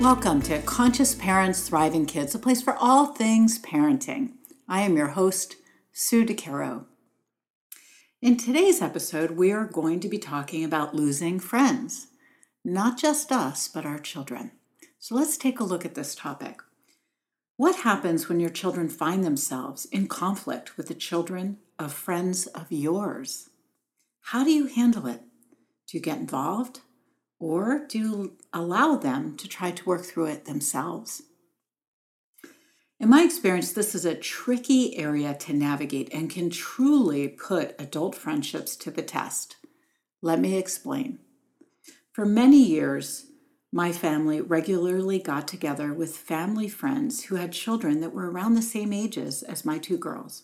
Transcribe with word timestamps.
Welcome 0.00 0.40
to 0.44 0.62
Conscious 0.62 1.14
Parents, 1.14 1.68
Thriving 1.68 2.06
Kids, 2.06 2.34
a 2.34 2.38
place 2.38 2.62
for 2.62 2.74
all 2.74 3.08
things 3.08 3.58
parenting. 3.58 4.30
I 4.66 4.80
am 4.80 4.96
your 4.96 5.08
host, 5.08 5.56
Sue 5.92 6.24
DeCaro. 6.24 6.86
In 8.22 8.38
today's 8.38 8.80
episode, 8.80 9.32
we 9.32 9.52
are 9.52 9.66
going 9.66 10.00
to 10.00 10.08
be 10.08 10.16
talking 10.16 10.64
about 10.64 10.94
losing 10.94 11.38
friends, 11.38 12.06
not 12.64 12.96
just 12.96 13.30
us, 13.30 13.68
but 13.68 13.84
our 13.84 13.98
children. 13.98 14.52
So 14.98 15.14
let's 15.14 15.36
take 15.36 15.60
a 15.60 15.64
look 15.64 15.84
at 15.84 15.96
this 15.96 16.14
topic. 16.14 16.60
What 17.58 17.80
happens 17.80 18.26
when 18.26 18.40
your 18.40 18.48
children 18.48 18.88
find 18.88 19.22
themselves 19.22 19.84
in 19.84 20.06
conflict 20.06 20.78
with 20.78 20.88
the 20.88 20.94
children 20.94 21.58
of 21.78 21.92
friends 21.92 22.46
of 22.46 22.72
yours? 22.72 23.50
How 24.22 24.44
do 24.44 24.50
you 24.50 24.64
handle 24.64 25.06
it? 25.06 25.20
Do 25.86 25.98
you 25.98 26.00
get 26.02 26.16
involved? 26.16 26.80
Or 27.40 27.86
do 27.88 28.36
allow 28.52 28.94
them 28.94 29.36
to 29.38 29.48
try 29.48 29.70
to 29.72 29.84
work 29.86 30.04
through 30.04 30.26
it 30.26 30.44
themselves. 30.44 31.22
In 33.00 33.08
my 33.08 33.22
experience, 33.22 33.72
this 33.72 33.94
is 33.94 34.04
a 34.04 34.14
tricky 34.14 34.96
area 34.98 35.34
to 35.34 35.54
navigate 35.54 36.12
and 36.12 36.28
can 36.28 36.50
truly 36.50 37.28
put 37.28 37.74
adult 37.78 38.14
friendships 38.14 38.76
to 38.76 38.90
the 38.90 39.02
test. 39.02 39.56
Let 40.20 40.38
me 40.38 40.58
explain. 40.58 41.18
For 42.12 42.26
many 42.26 42.62
years, 42.62 43.26
my 43.72 43.90
family 43.90 44.42
regularly 44.42 45.18
got 45.18 45.48
together 45.48 45.94
with 45.94 46.16
family 46.16 46.68
friends 46.68 47.24
who 47.24 47.36
had 47.36 47.52
children 47.52 48.00
that 48.00 48.12
were 48.12 48.30
around 48.30 48.54
the 48.54 48.62
same 48.62 48.92
ages 48.92 49.42
as 49.42 49.64
my 49.64 49.78
two 49.78 49.96
girls. 49.96 50.42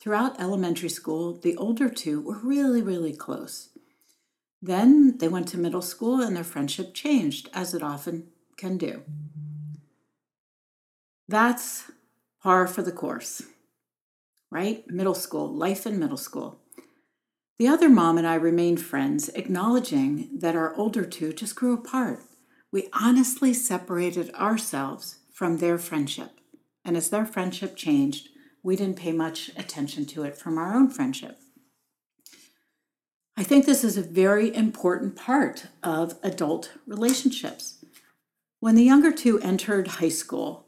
Throughout 0.00 0.40
elementary 0.40 0.88
school, 0.88 1.38
the 1.38 1.56
older 1.56 1.88
two 1.88 2.20
were 2.20 2.38
really, 2.42 2.82
really 2.82 3.12
close. 3.12 3.68
Then 4.60 5.18
they 5.18 5.28
went 5.28 5.48
to 5.48 5.58
middle 5.58 5.82
school 5.82 6.20
and 6.20 6.34
their 6.34 6.44
friendship 6.44 6.94
changed, 6.94 7.48
as 7.54 7.74
it 7.74 7.82
often 7.82 8.28
can 8.56 8.76
do. 8.76 9.02
That's 11.28 11.90
par 12.42 12.66
for 12.66 12.82
the 12.82 12.92
course, 12.92 13.42
right? 14.50 14.88
Middle 14.88 15.14
school, 15.14 15.52
life 15.52 15.86
in 15.86 15.98
middle 15.98 16.16
school. 16.16 16.60
The 17.58 17.68
other 17.68 17.88
mom 17.88 18.18
and 18.18 18.26
I 18.26 18.34
remained 18.34 18.80
friends, 18.80 19.28
acknowledging 19.30 20.30
that 20.38 20.56
our 20.56 20.74
older 20.76 21.04
two 21.04 21.32
just 21.32 21.56
grew 21.56 21.74
apart. 21.74 22.22
We 22.70 22.88
honestly 22.92 23.52
separated 23.52 24.32
ourselves 24.34 25.18
from 25.32 25.58
their 25.58 25.78
friendship. 25.78 26.40
And 26.84 26.96
as 26.96 27.10
their 27.10 27.26
friendship 27.26 27.76
changed, 27.76 28.28
we 28.62 28.76
didn't 28.76 28.98
pay 28.98 29.12
much 29.12 29.50
attention 29.56 30.06
to 30.06 30.22
it 30.22 30.36
from 30.36 30.56
our 30.56 30.74
own 30.74 30.88
friendship. 30.88 31.38
I 33.38 33.44
think 33.44 33.66
this 33.66 33.84
is 33.84 33.96
a 33.96 34.02
very 34.02 34.52
important 34.52 35.14
part 35.14 35.66
of 35.80 36.18
adult 36.24 36.72
relationships. 36.88 37.84
When 38.58 38.74
the 38.74 38.82
younger 38.82 39.12
two 39.12 39.38
entered 39.38 39.86
high 39.86 40.08
school, 40.08 40.66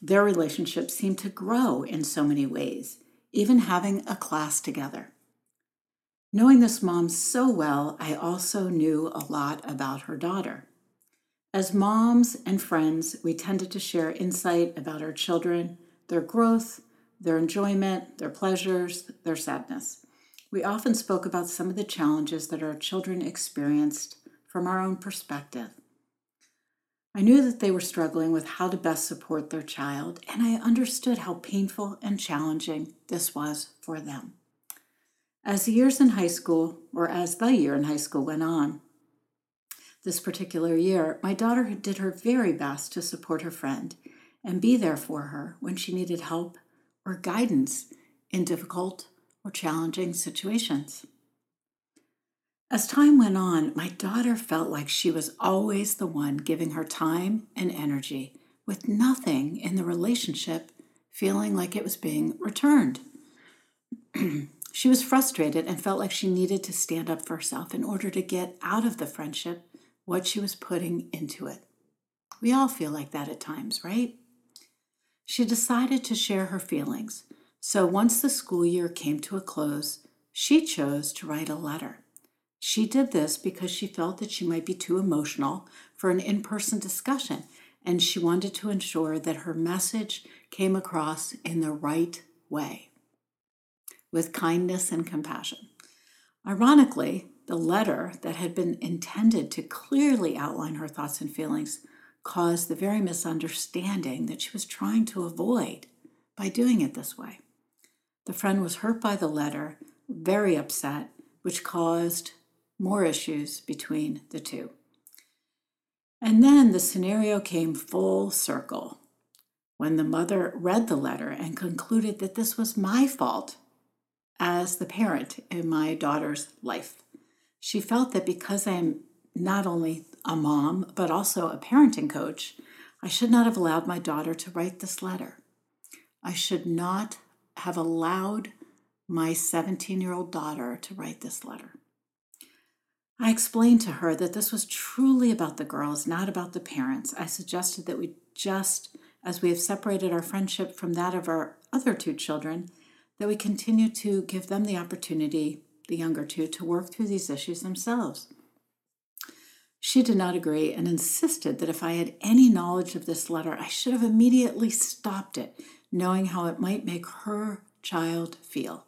their 0.00 0.24
relationship 0.24 0.90
seemed 0.90 1.18
to 1.18 1.28
grow 1.28 1.82
in 1.82 2.02
so 2.04 2.24
many 2.24 2.46
ways, 2.46 3.00
even 3.32 3.58
having 3.58 4.02
a 4.08 4.16
class 4.16 4.62
together. 4.62 5.12
Knowing 6.32 6.60
this 6.60 6.82
mom 6.82 7.10
so 7.10 7.50
well, 7.50 7.98
I 8.00 8.14
also 8.14 8.70
knew 8.70 9.08
a 9.08 9.26
lot 9.30 9.60
about 9.70 10.02
her 10.02 10.16
daughter. 10.16 10.68
As 11.52 11.74
moms 11.74 12.38
and 12.46 12.62
friends, 12.62 13.16
we 13.22 13.34
tended 13.34 13.70
to 13.72 13.78
share 13.78 14.12
insight 14.12 14.72
about 14.78 15.02
our 15.02 15.12
children, 15.12 15.76
their 16.08 16.22
growth, 16.22 16.80
their 17.20 17.36
enjoyment, 17.36 18.16
their 18.16 18.30
pleasures, 18.30 19.10
their 19.22 19.36
sadness. 19.36 20.06
We 20.52 20.64
often 20.64 20.94
spoke 20.94 21.26
about 21.26 21.46
some 21.46 21.68
of 21.70 21.76
the 21.76 21.84
challenges 21.84 22.48
that 22.48 22.62
our 22.62 22.74
children 22.74 23.22
experienced 23.22 24.16
from 24.48 24.66
our 24.66 24.80
own 24.80 24.96
perspective. 24.96 25.70
I 27.14 27.22
knew 27.22 27.42
that 27.42 27.60
they 27.60 27.70
were 27.70 27.80
struggling 27.80 28.32
with 28.32 28.46
how 28.46 28.68
to 28.68 28.76
best 28.76 29.04
support 29.04 29.50
their 29.50 29.62
child, 29.62 30.20
and 30.28 30.42
I 30.42 30.54
understood 30.60 31.18
how 31.18 31.34
painful 31.34 31.98
and 32.02 32.18
challenging 32.18 32.94
this 33.08 33.34
was 33.34 33.70
for 33.80 34.00
them. 34.00 34.34
As 35.44 35.64
the 35.64 35.72
years 35.72 36.00
in 36.00 36.10
high 36.10 36.26
school, 36.26 36.80
or 36.92 37.08
as 37.08 37.36
the 37.36 37.54
year 37.54 37.74
in 37.74 37.84
high 37.84 37.96
school 37.96 38.24
went 38.24 38.42
on, 38.42 38.80
this 40.04 40.18
particular 40.18 40.76
year, 40.76 41.20
my 41.22 41.34
daughter 41.34 41.64
did 41.74 41.98
her 41.98 42.10
very 42.10 42.52
best 42.52 42.92
to 42.92 43.02
support 43.02 43.42
her 43.42 43.50
friend 43.50 43.94
and 44.44 44.60
be 44.60 44.76
there 44.76 44.96
for 44.96 45.22
her 45.22 45.56
when 45.60 45.76
she 45.76 45.94
needed 45.94 46.22
help 46.22 46.58
or 47.06 47.14
guidance 47.14 47.92
in 48.30 48.44
difficult 48.44 49.06
or 49.50 49.52
challenging 49.52 50.14
situations. 50.14 51.04
As 52.70 52.86
time 52.86 53.18
went 53.18 53.36
on, 53.36 53.72
my 53.74 53.88
daughter 53.88 54.36
felt 54.36 54.68
like 54.68 54.88
she 54.88 55.10
was 55.10 55.34
always 55.40 55.96
the 55.96 56.06
one 56.06 56.36
giving 56.36 56.70
her 56.70 56.84
time 56.84 57.48
and 57.56 57.72
energy, 57.72 58.32
with 58.64 58.86
nothing 58.86 59.56
in 59.56 59.74
the 59.74 59.82
relationship 59.82 60.70
feeling 61.10 61.56
like 61.56 61.74
it 61.74 61.82
was 61.82 61.96
being 61.96 62.36
returned. 62.38 63.00
she 64.72 64.88
was 64.88 65.02
frustrated 65.02 65.66
and 65.66 65.82
felt 65.82 65.98
like 65.98 66.12
she 66.12 66.30
needed 66.30 66.62
to 66.62 66.72
stand 66.72 67.10
up 67.10 67.26
for 67.26 67.34
herself 67.34 67.74
in 67.74 67.82
order 67.82 68.08
to 68.08 68.22
get 68.22 68.56
out 68.62 68.86
of 68.86 68.98
the 68.98 69.06
friendship 69.06 69.62
what 70.04 70.28
she 70.28 70.38
was 70.38 70.54
putting 70.54 71.08
into 71.12 71.48
it. 71.48 71.64
We 72.40 72.52
all 72.52 72.68
feel 72.68 72.92
like 72.92 73.10
that 73.10 73.28
at 73.28 73.40
times, 73.40 73.82
right? 73.82 74.14
She 75.26 75.44
decided 75.44 76.04
to 76.04 76.14
share 76.14 76.46
her 76.46 76.60
feelings, 76.60 77.24
so 77.60 77.84
once 77.84 78.22
the 78.22 78.30
school 78.30 78.64
year 78.64 78.88
came 78.88 79.20
to 79.20 79.36
a 79.36 79.40
close, 79.40 80.06
she 80.32 80.64
chose 80.64 81.12
to 81.12 81.26
write 81.26 81.50
a 81.50 81.54
letter. 81.54 81.98
She 82.58 82.86
did 82.86 83.12
this 83.12 83.36
because 83.36 83.70
she 83.70 83.86
felt 83.86 84.18
that 84.18 84.30
she 84.30 84.46
might 84.46 84.64
be 84.64 84.74
too 84.74 84.98
emotional 84.98 85.68
for 85.94 86.10
an 86.10 86.20
in 86.20 86.42
person 86.42 86.78
discussion, 86.78 87.44
and 87.84 88.02
she 88.02 88.18
wanted 88.18 88.54
to 88.54 88.70
ensure 88.70 89.18
that 89.18 89.36
her 89.36 89.54
message 89.54 90.24
came 90.50 90.74
across 90.74 91.32
in 91.44 91.60
the 91.60 91.70
right 91.70 92.22
way 92.48 92.88
with 94.10 94.32
kindness 94.32 94.90
and 94.90 95.06
compassion. 95.06 95.58
Ironically, 96.46 97.26
the 97.46 97.56
letter 97.56 98.14
that 98.22 98.36
had 98.36 98.54
been 98.54 98.78
intended 98.80 99.50
to 99.50 99.62
clearly 99.62 100.36
outline 100.36 100.76
her 100.76 100.88
thoughts 100.88 101.20
and 101.20 101.30
feelings 101.30 101.80
caused 102.22 102.68
the 102.68 102.74
very 102.74 103.00
misunderstanding 103.00 104.26
that 104.26 104.40
she 104.40 104.50
was 104.52 104.64
trying 104.64 105.04
to 105.06 105.24
avoid 105.24 105.86
by 106.36 106.48
doing 106.48 106.80
it 106.80 106.94
this 106.94 107.16
way. 107.18 107.40
The 108.26 108.32
friend 108.32 108.62
was 108.62 108.76
hurt 108.76 109.00
by 109.00 109.16
the 109.16 109.28
letter, 109.28 109.78
very 110.08 110.56
upset, 110.56 111.10
which 111.42 111.64
caused 111.64 112.32
more 112.78 113.04
issues 113.04 113.60
between 113.60 114.22
the 114.30 114.40
two. 114.40 114.70
And 116.22 116.42
then 116.42 116.72
the 116.72 116.80
scenario 116.80 117.40
came 117.40 117.74
full 117.74 118.30
circle 118.30 118.98
when 119.78 119.96
the 119.96 120.04
mother 120.04 120.52
read 120.56 120.88
the 120.88 120.96
letter 120.96 121.30
and 121.30 121.56
concluded 121.56 122.18
that 122.18 122.34
this 122.34 122.58
was 122.58 122.76
my 122.76 123.06
fault 123.06 123.56
as 124.38 124.76
the 124.76 124.84
parent 124.84 125.42
in 125.50 125.66
my 125.68 125.94
daughter's 125.94 126.48
life. 126.62 127.02
She 127.58 127.80
felt 127.80 128.12
that 128.12 128.26
because 128.26 128.66
I 128.66 128.72
am 128.72 129.00
not 129.34 129.66
only 129.66 130.04
a 130.24 130.36
mom, 130.36 130.92
but 130.94 131.10
also 131.10 131.48
a 131.48 131.56
parenting 131.56 132.10
coach, 132.10 132.56
I 133.02 133.08
should 133.08 133.30
not 133.30 133.46
have 133.46 133.56
allowed 133.56 133.86
my 133.86 133.98
daughter 133.98 134.34
to 134.34 134.50
write 134.50 134.80
this 134.80 135.02
letter. 135.02 135.38
I 136.22 136.34
should 136.34 136.66
not 136.66 137.16
have 137.58 137.76
allowed 137.76 138.52
my 139.08 139.32
17 139.32 140.00
year 140.00 140.12
old 140.12 140.30
daughter 140.32 140.76
to 140.76 140.94
write 140.94 141.20
this 141.20 141.44
letter. 141.44 141.74
I 143.20 143.30
explained 143.30 143.82
to 143.82 143.92
her 143.92 144.14
that 144.14 144.32
this 144.32 144.50
was 144.50 144.64
truly 144.64 145.30
about 145.30 145.58
the 145.58 145.64
girls, 145.64 146.06
not 146.06 146.28
about 146.28 146.54
the 146.54 146.60
parents. 146.60 147.12
I 147.18 147.26
suggested 147.26 147.84
that 147.86 147.98
we 147.98 148.14
just, 148.34 148.96
as 149.22 149.42
we 149.42 149.50
have 149.50 149.58
separated 149.58 150.10
our 150.10 150.22
friendship 150.22 150.74
from 150.74 150.94
that 150.94 151.14
of 151.14 151.28
our 151.28 151.58
other 151.70 151.92
two 151.92 152.14
children, 152.14 152.70
that 153.18 153.28
we 153.28 153.36
continue 153.36 153.90
to 153.90 154.22
give 154.22 154.46
them 154.46 154.64
the 154.64 154.78
opportunity, 154.78 155.64
the 155.88 155.96
younger 155.96 156.24
two, 156.24 156.46
to 156.46 156.64
work 156.64 156.90
through 156.90 157.08
these 157.08 157.28
issues 157.28 157.60
themselves. 157.60 158.28
She 159.80 160.02
did 160.02 160.16
not 160.16 160.34
agree 160.34 160.72
and 160.72 160.88
insisted 160.88 161.58
that 161.58 161.68
if 161.68 161.82
I 161.82 161.92
had 161.92 162.14
any 162.22 162.48
knowledge 162.48 162.94
of 162.94 163.04
this 163.04 163.28
letter, 163.28 163.56
I 163.58 163.66
should 163.66 163.92
have 163.92 164.02
immediately 164.02 164.70
stopped 164.70 165.36
it 165.36 165.58
knowing 165.92 166.26
how 166.26 166.46
it 166.46 166.60
might 166.60 166.84
make 166.84 167.06
her 167.06 167.62
child 167.82 168.36
feel. 168.36 168.86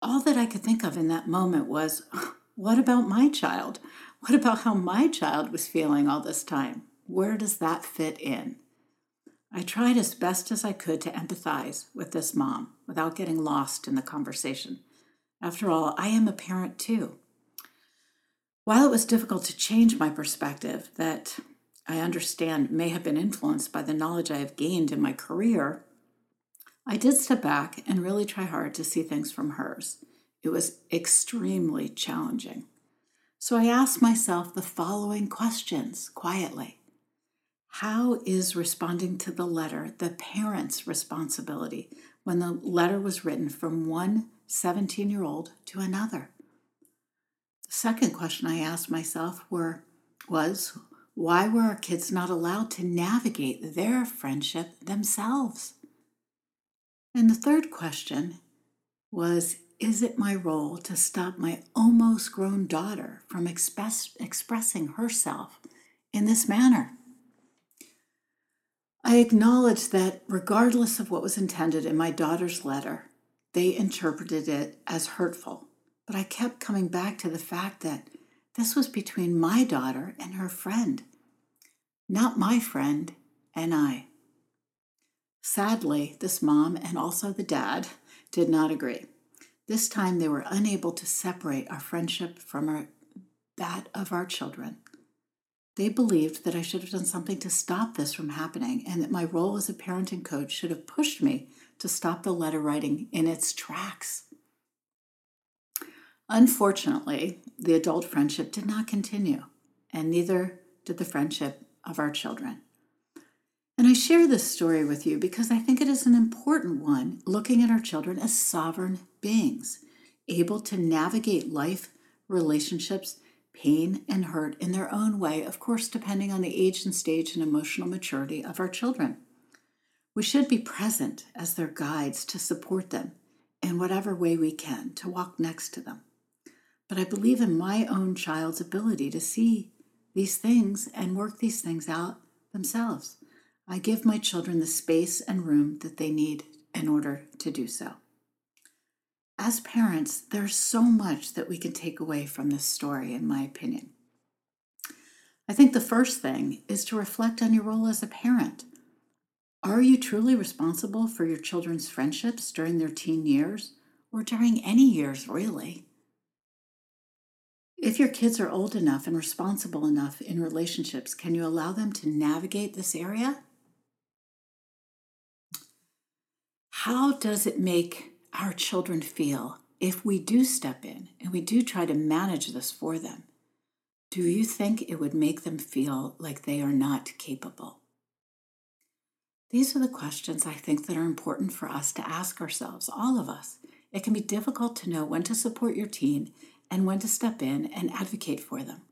All 0.00 0.20
that 0.22 0.36
I 0.36 0.46
could 0.46 0.62
think 0.62 0.84
of 0.84 0.96
in 0.96 1.08
that 1.08 1.28
moment 1.28 1.66
was 1.66 2.02
what 2.54 2.78
about 2.78 3.08
my 3.08 3.28
child? 3.28 3.78
What 4.20 4.34
about 4.34 4.60
how 4.60 4.74
my 4.74 5.08
child 5.08 5.52
was 5.52 5.68
feeling 5.68 6.08
all 6.08 6.20
this 6.20 6.42
time? 6.42 6.82
Where 7.06 7.36
does 7.36 7.58
that 7.58 7.84
fit 7.84 8.20
in? 8.20 8.56
I 9.52 9.62
tried 9.62 9.96
as 9.96 10.14
best 10.14 10.50
as 10.50 10.64
I 10.64 10.72
could 10.72 11.00
to 11.02 11.10
empathize 11.10 11.86
with 11.94 12.12
this 12.12 12.34
mom 12.34 12.72
without 12.86 13.14
getting 13.14 13.38
lost 13.38 13.86
in 13.86 13.94
the 13.94 14.02
conversation. 14.02 14.80
After 15.40 15.70
all, 15.70 15.94
I 15.96 16.08
am 16.08 16.26
a 16.26 16.32
parent 16.32 16.78
too. 16.78 17.18
While 18.64 18.86
it 18.86 18.90
was 18.90 19.04
difficult 19.04 19.44
to 19.44 19.56
change 19.56 19.98
my 19.98 20.10
perspective, 20.10 20.90
that 20.96 21.38
I 21.88 21.98
understand 22.00 22.70
may 22.70 22.88
have 22.88 23.02
been 23.02 23.16
influenced 23.16 23.72
by 23.72 23.82
the 23.82 23.94
knowledge 23.94 24.30
I 24.30 24.38
have 24.38 24.56
gained 24.56 24.90
in 24.90 25.00
my 25.00 25.12
career, 25.12 25.84
I 26.86 26.96
did 26.96 27.16
step 27.16 27.42
back 27.42 27.82
and 27.86 28.02
really 28.02 28.24
try 28.24 28.44
hard 28.44 28.74
to 28.74 28.84
see 28.84 29.02
things 29.02 29.32
from 29.32 29.50
hers. 29.50 29.98
It 30.44 30.50
was 30.50 30.78
extremely 30.92 31.88
challenging. 31.88 32.66
So 33.40 33.56
I 33.56 33.66
asked 33.66 34.00
myself 34.00 34.54
the 34.54 34.62
following 34.62 35.26
questions 35.28 36.08
quietly 36.08 36.78
How 37.68 38.20
is 38.24 38.54
responding 38.54 39.18
to 39.18 39.32
the 39.32 39.46
letter 39.46 39.94
the 39.98 40.10
parent's 40.10 40.86
responsibility 40.86 41.90
when 42.22 42.38
the 42.38 42.52
letter 42.52 43.00
was 43.00 43.24
written 43.24 43.48
from 43.48 43.86
one 43.86 44.28
17 44.46 45.10
year 45.10 45.24
old 45.24 45.50
to 45.66 45.80
another? 45.80 46.30
The 47.66 47.72
second 47.72 48.12
question 48.12 48.46
I 48.46 48.58
asked 48.58 48.88
myself 48.88 49.44
were, 49.50 49.82
was 50.28 50.78
why 51.16 51.48
were 51.48 51.62
our 51.62 51.76
kids 51.76 52.12
not 52.12 52.28
allowed 52.28 52.70
to 52.72 52.84
navigate 52.84 53.74
their 53.74 54.04
friendship 54.04 54.78
themselves? 54.82 55.72
And 57.14 57.30
the 57.30 57.34
third 57.34 57.70
question 57.70 58.40
was 59.10 59.56
Is 59.80 60.02
it 60.02 60.18
my 60.18 60.34
role 60.34 60.76
to 60.76 60.94
stop 60.94 61.38
my 61.38 61.62
almost 61.74 62.32
grown 62.32 62.66
daughter 62.66 63.22
from 63.28 63.46
express, 63.46 64.14
expressing 64.20 64.88
herself 64.88 65.58
in 66.12 66.26
this 66.26 66.50
manner? 66.50 66.92
I 69.02 69.16
acknowledge 69.16 69.88
that 69.90 70.22
regardless 70.28 71.00
of 71.00 71.10
what 71.10 71.22
was 71.22 71.38
intended 71.38 71.86
in 71.86 71.96
my 71.96 72.10
daughter's 72.10 72.62
letter, 72.62 73.06
they 73.54 73.74
interpreted 73.74 74.48
it 74.48 74.80
as 74.86 75.06
hurtful. 75.06 75.68
But 76.06 76.14
I 76.14 76.24
kept 76.24 76.60
coming 76.60 76.88
back 76.88 77.16
to 77.18 77.30
the 77.30 77.38
fact 77.38 77.80
that 77.80 78.10
this 78.56 78.74
was 78.74 78.88
between 78.88 79.38
my 79.38 79.64
daughter 79.64 80.14
and 80.18 80.34
her 80.34 80.48
friend, 80.48 81.02
not 82.08 82.38
my 82.38 82.58
friend 82.58 83.12
and 83.54 83.74
I. 83.74 84.06
Sadly, 85.42 86.16
this 86.20 86.42
mom 86.42 86.76
and 86.76 86.98
also 86.98 87.32
the 87.32 87.42
dad 87.42 87.86
did 88.32 88.48
not 88.48 88.70
agree. 88.70 89.06
This 89.68 89.88
time 89.88 90.18
they 90.18 90.28
were 90.28 90.44
unable 90.46 90.92
to 90.92 91.06
separate 91.06 91.70
our 91.70 91.80
friendship 91.80 92.38
from 92.38 92.68
our, 92.68 92.88
that 93.56 93.88
of 93.94 94.12
our 94.12 94.26
children. 94.26 94.78
They 95.76 95.88
believed 95.88 96.44
that 96.44 96.54
I 96.54 96.62
should 96.62 96.80
have 96.80 96.90
done 96.90 97.04
something 97.04 97.38
to 97.40 97.50
stop 97.50 97.96
this 97.96 98.14
from 98.14 98.30
happening 98.30 98.84
and 98.88 99.02
that 99.02 99.10
my 99.10 99.24
role 99.24 99.56
as 99.56 99.68
a 99.68 99.74
parenting 99.74 100.24
coach 100.24 100.50
should 100.50 100.70
have 100.70 100.86
pushed 100.86 101.22
me 101.22 101.48
to 101.78 101.88
stop 101.88 102.22
the 102.22 102.32
letter 102.32 102.60
writing 102.60 103.08
in 103.12 103.26
its 103.26 103.52
tracks. 103.52 104.24
Unfortunately, 106.28 107.40
the 107.58 107.74
adult 107.74 108.04
friendship 108.04 108.50
did 108.50 108.66
not 108.66 108.86
continue, 108.86 109.44
and 109.92 110.10
neither 110.10 110.60
did 110.84 110.98
the 110.98 111.04
friendship 111.04 111.62
of 111.84 111.98
our 111.98 112.10
children. 112.10 112.62
And 113.78 113.86
I 113.86 113.92
share 113.92 114.26
this 114.26 114.50
story 114.50 114.84
with 114.84 115.06
you 115.06 115.18
because 115.18 115.50
I 115.50 115.58
think 115.58 115.80
it 115.80 115.88
is 115.88 116.06
an 116.06 116.14
important 116.14 116.82
one, 116.82 117.20
looking 117.26 117.62
at 117.62 117.70
our 117.70 117.80
children 117.80 118.18
as 118.18 118.36
sovereign 118.36 119.00
beings, 119.20 119.80
able 120.28 120.60
to 120.60 120.76
navigate 120.76 121.52
life, 121.52 121.90
relationships, 122.26 123.20
pain, 123.52 124.04
and 124.08 124.26
hurt 124.26 124.60
in 124.60 124.72
their 124.72 124.92
own 124.92 125.18
way, 125.18 125.42
of 125.42 125.60
course, 125.60 125.88
depending 125.88 126.32
on 126.32 126.40
the 126.40 126.66
age 126.66 126.84
and 126.84 126.94
stage 126.94 127.34
and 127.34 127.42
emotional 127.42 127.88
maturity 127.88 128.44
of 128.44 128.58
our 128.58 128.68
children. 128.68 129.18
We 130.14 130.22
should 130.22 130.48
be 130.48 130.58
present 130.58 131.26
as 131.34 131.54
their 131.54 131.66
guides 131.68 132.24
to 132.26 132.38
support 132.38 132.90
them 132.90 133.12
in 133.62 133.78
whatever 133.78 134.14
way 134.14 134.36
we 134.36 134.52
can, 134.52 134.94
to 134.94 135.08
walk 135.08 135.38
next 135.38 135.74
to 135.74 135.80
them. 135.80 136.00
But 136.88 136.98
I 136.98 137.04
believe 137.04 137.40
in 137.40 137.58
my 137.58 137.86
own 137.86 138.14
child's 138.14 138.60
ability 138.60 139.10
to 139.10 139.20
see 139.20 139.72
these 140.14 140.36
things 140.36 140.88
and 140.94 141.16
work 141.16 141.38
these 141.38 141.60
things 141.60 141.88
out 141.88 142.20
themselves. 142.52 143.16
I 143.68 143.78
give 143.78 144.04
my 144.04 144.18
children 144.18 144.60
the 144.60 144.66
space 144.66 145.20
and 145.20 145.46
room 145.46 145.78
that 145.80 145.96
they 145.96 146.10
need 146.10 146.44
in 146.74 146.88
order 146.88 147.22
to 147.38 147.50
do 147.50 147.66
so. 147.66 147.94
As 149.38 149.60
parents, 149.60 150.20
there's 150.20 150.54
so 150.56 150.82
much 150.82 151.34
that 151.34 151.48
we 151.48 151.58
can 151.58 151.72
take 151.72 152.00
away 152.00 152.24
from 152.26 152.50
this 152.50 152.64
story, 152.64 153.12
in 153.12 153.26
my 153.26 153.42
opinion. 153.42 153.90
I 155.48 155.52
think 155.52 155.72
the 155.72 155.80
first 155.80 156.22
thing 156.22 156.62
is 156.68 156.84
to 156.86 156.96
reflect 156.96 157.42
on 157.42 157.52
your 157.52 157.64
role 157.64 157.86
as 157.86 158.02
a 158.02 158.06
parent. 158.06 158.64
Are 159.62 159.82
you 159.82 159.98
truly 159.98 160.34
responsible 160.34 161.08
for 161.08 161.24
your 161.24 161.38
children's 161.38 161.88
friendships 161.88 162.50
during 162.52 162.78
their 162.78 162.88
teen 162.88 163.26
years, 163.26 163.72
or 164.12 164.22
during 164.22 164.64
any 164.64 164.88
years, 164.88 165.28
really? 165.28 165.85
If 167.78 167.98
your 167.98 168.08
kids 168.08 168.40
are 168.40 168.48
old 168.48 168.74
enough 168.74 169.06
and 169.06 169.16
responsible 169.16 169.86
enough 169.86 170.22
in 170.22 170.42
relationships, 170.42 171.14
can 171.14 171.34
you 171.34 171.44
allow 171.44 171.72
them 171.72 171.92
to 171.94 172.08
navigate 172.08 172.74
this 172.74 172.94
area? 172.94 173.42
How 176.70 177.12
does 177.18 177.46
it 177.46 177.58
make 177.58 178.12
our 178.32 178.52
children 178.52 179.02
feel 179.02 179.58
if 179.80 180.04
we 180.04 180.18
do 180.18 180.44
step 180.44 180.84
in 180.84 181.08
and 181.20 181.32
we 181.32 181.40
do 181.40 181.60
try 181.60 181.84
to 181.84 181.94
manage 181.94 182.48
this 182.48 182.70
for 182.70 182.98
them? 182.98 183.24
Do 184.10 184.22
you 184.22 184.44
think 184.44 184.82
it 184.82 184.94
would 184.94 185.12
make 185.12 185.42
them 185.42 185.58
feel 185.58 186.14
like 186.18 186.42
they 186.42 186.62
are 186.62 186.72
not 186.72 187.12
capable? 187.18 187.80
These 189.50 189.76
are 189.76 189.80
the 189.80 189.88
questions 189.88 190.46
I 190.46 190.52
think 190.52 190.86
that 190.86 190.96
are 190.96 191.04
important 191.04 191.52
for 191.52 191.68
us 191.68 191.92
to 191.92 192.08
ask 192.08 192.40
ourselves, 192.40 192.88
all 192.88 193.18
of 193.18 193.28
us. 193.28 193.58
It 193.92 194.02
can 194.02 194.12
be 194.12 194.20
difficult 194.20 194.76
to 194.76 194.90
know 194.90 195.04
when 195.04 195.22
to 195.24 195.34
support 195.34 195.76
your 195.76 195.86
teen 195.86 196.32
and 196.70 196.86
when 196.86 196.98
to 197.00 197.08
step 197.08 197.42
in 197.42 197.66
and 197.72 197.90
advocate 197.92 198.40
for 198.40 198.62
them. 198.62 198.82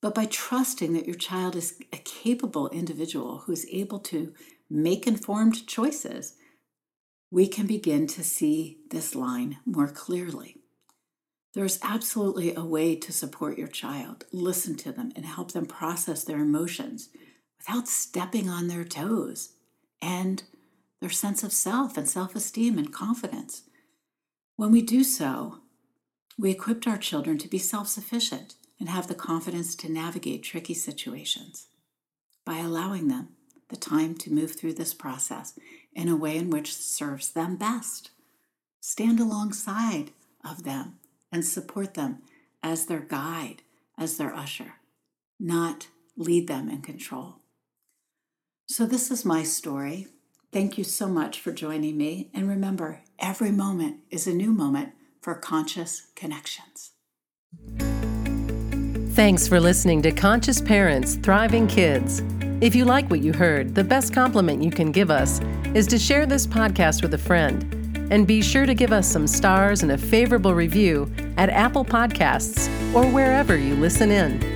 But 0.00 0.14
by 0.14 0.26
trusting 0.26 0.92
that 0.92 1.06
your 1.06 1.16
child 1.16 1.56
is 1.56 1.78
a 1.92 1.96
capable 1.98 2.68
individual 2.68 3.38
who 3.38 3.52
is 3.52 3.66
able 3.70 3.98
to 4.00 4.34
make 4.68 5.06
informed 5.06 5.66
choices, 5.66 6.34
we 7.30 7.48
can 7.48 7.66
begin 7.66 8.06
to 8.08 8.22
see 8.22 8.78
this 8.90 9.14
line 9.14 9.58
more 9.64 9.88
clearly. 9.88 10.58
There's 11.54 11.78
absolutely 11.82 12.54
a 12.54 12.64
way 12.64 12.96
to 12.96 13.12
support 13.12 13.56
your 13.56 13.68
child, 13.68 14.26
listen 14.30 14.76
to 14.76 14.92
them, 14.92 15.10
and 15.16 15.24
help 15.24 15.52
them 15.52 15.66
process 15.66 16.22
their 16.22 16.40
emotions 16.40 17.08
without 17.58 17.88
stepping 17.88 18.48
on 18.48 18.68
their 18.68 18.84
toes 18.84 19.54
and 20.02 20.42
their 21.00 21.10
sense 21.10 21.42
of 21.42 21.52
self 21.52 21.96
and 21.96 22.08
self 22.08 22.36
esteem 22.36 22.78
and 22.78 22.92
confidence. 22.92 23.62
When 24.56 24.70
we 24.70 24.82
do 24.82 25.02
so, 25.02 25.60
we 26.38 26.50
equipped 26.50 26.86
our 26.86 26.98
children 26.98 27.38
to 27.38 27.48
be 27.48 27.58
self 27.58 27.88
sufficient 27.88 28.54
and 28.78 28.88
have 28.88 29.08
the 29.08 29.14
confidence 29.14 29.74
to 29.76 29.90
navigate 29.90 30.42
tricky 30.42 30.74
situations 30.74 31.68
by 32.44 32.58
allowing 32.58 33.08
them 33.08 33.28
the 33.68 33.76
time 33.76 34.14
to 34.14 34.32
move 34.32 34.54
through 34.54 34.74
this 34.74 34.94
process 34.94 35.58
in 35.94 36.08
a 36.08 36.16
way 36.16 36.36
in 36.36 36.50
which 36.50 36.74
serves 36.74 37.30
them 37.30 37.56
best. 37.56 38.10
Stand 38.80 39.18
alongside 39.18 40.10
of 40.48 40.62
them 40.62 40.98
and 41.32 41.44
support 41.44 41.94
them 41.94 42.18
as 42.62 42.86
their 42.86 43.00
guide, 43.00 43.62
as 43.98 44.16
their 44.16 44.34
usher, 44.34 44.74
not 45.40 45.88
lead 46.16 46.46
them 46.46 46.68
in 46.68 46.82
control. 46.82 47.36
So, 48.68 48.86
this 48.86 49.10
is 49.10 49.24
my 49.24 49.42
story. 49.42 50.08
Thank 50.52 50.78
you 50.78 50.84
so 50.84 51.08
much 51.08 51.40
for 51.40 51.52
joining 51.52 51.96
me. 51.96 52.30
And 52.34 52.48
remember, 52.48 53.02
every 53.18 53.50
moment 53.50 53.98
is 54.10 54.26
a 54.26 54.34
new 54.34 54.52
moment 54.52 54.92
for 55.26 55.34
conscious 55.34 56.06
connections. 56.14 56.92
Thanks 59.16 59.48
for 59.48 59.58
listening 59.58 60.00
to 60.02 60.12
Conscious 60.12 60.60
Parents 60.60 61.16
Thriving 61.16 61.66
Kids. 61.66 62.22
If 62.60 62.76
you 62.76 62.84
like 62.84 63.10
what 63.10 63.22
you 63.22 63.32
heard, 63.32 63.74
the 63.74 63.82
best 63.82 64.14
compliment 64.14 64.62
you 64.62 64.70
can 64.70 64.92
give 64.92 65.10
us 65.10 65.40
is 65.74 65.88
to 65.88 65.98
share 65.98 66.26
this 66.26 66.46
podcast 66.46 67.02
with 67.02 67.12
a 67.14 67.18
friend. 67.18 67.64
And 68.12 68.24
be 68.24 68.40
sure 68.40 68.66
to 68.66 68.74
give 68.74 68.92
us 68.92 69.08
some 69.10 69.26
stars 69.26 69.82
and 69.82 69.90
a 69.90 69.98
favorable 69.98 70.54
review 70.54 71.12
at 71.38 71.50
Apple 71.50 71.84
Podcasts 71.84 72.68
or 72.94 73.04
wherever 73.10 73.56
you 73.56 73.74
listen 73.74 74.12
in. 74.12 74.55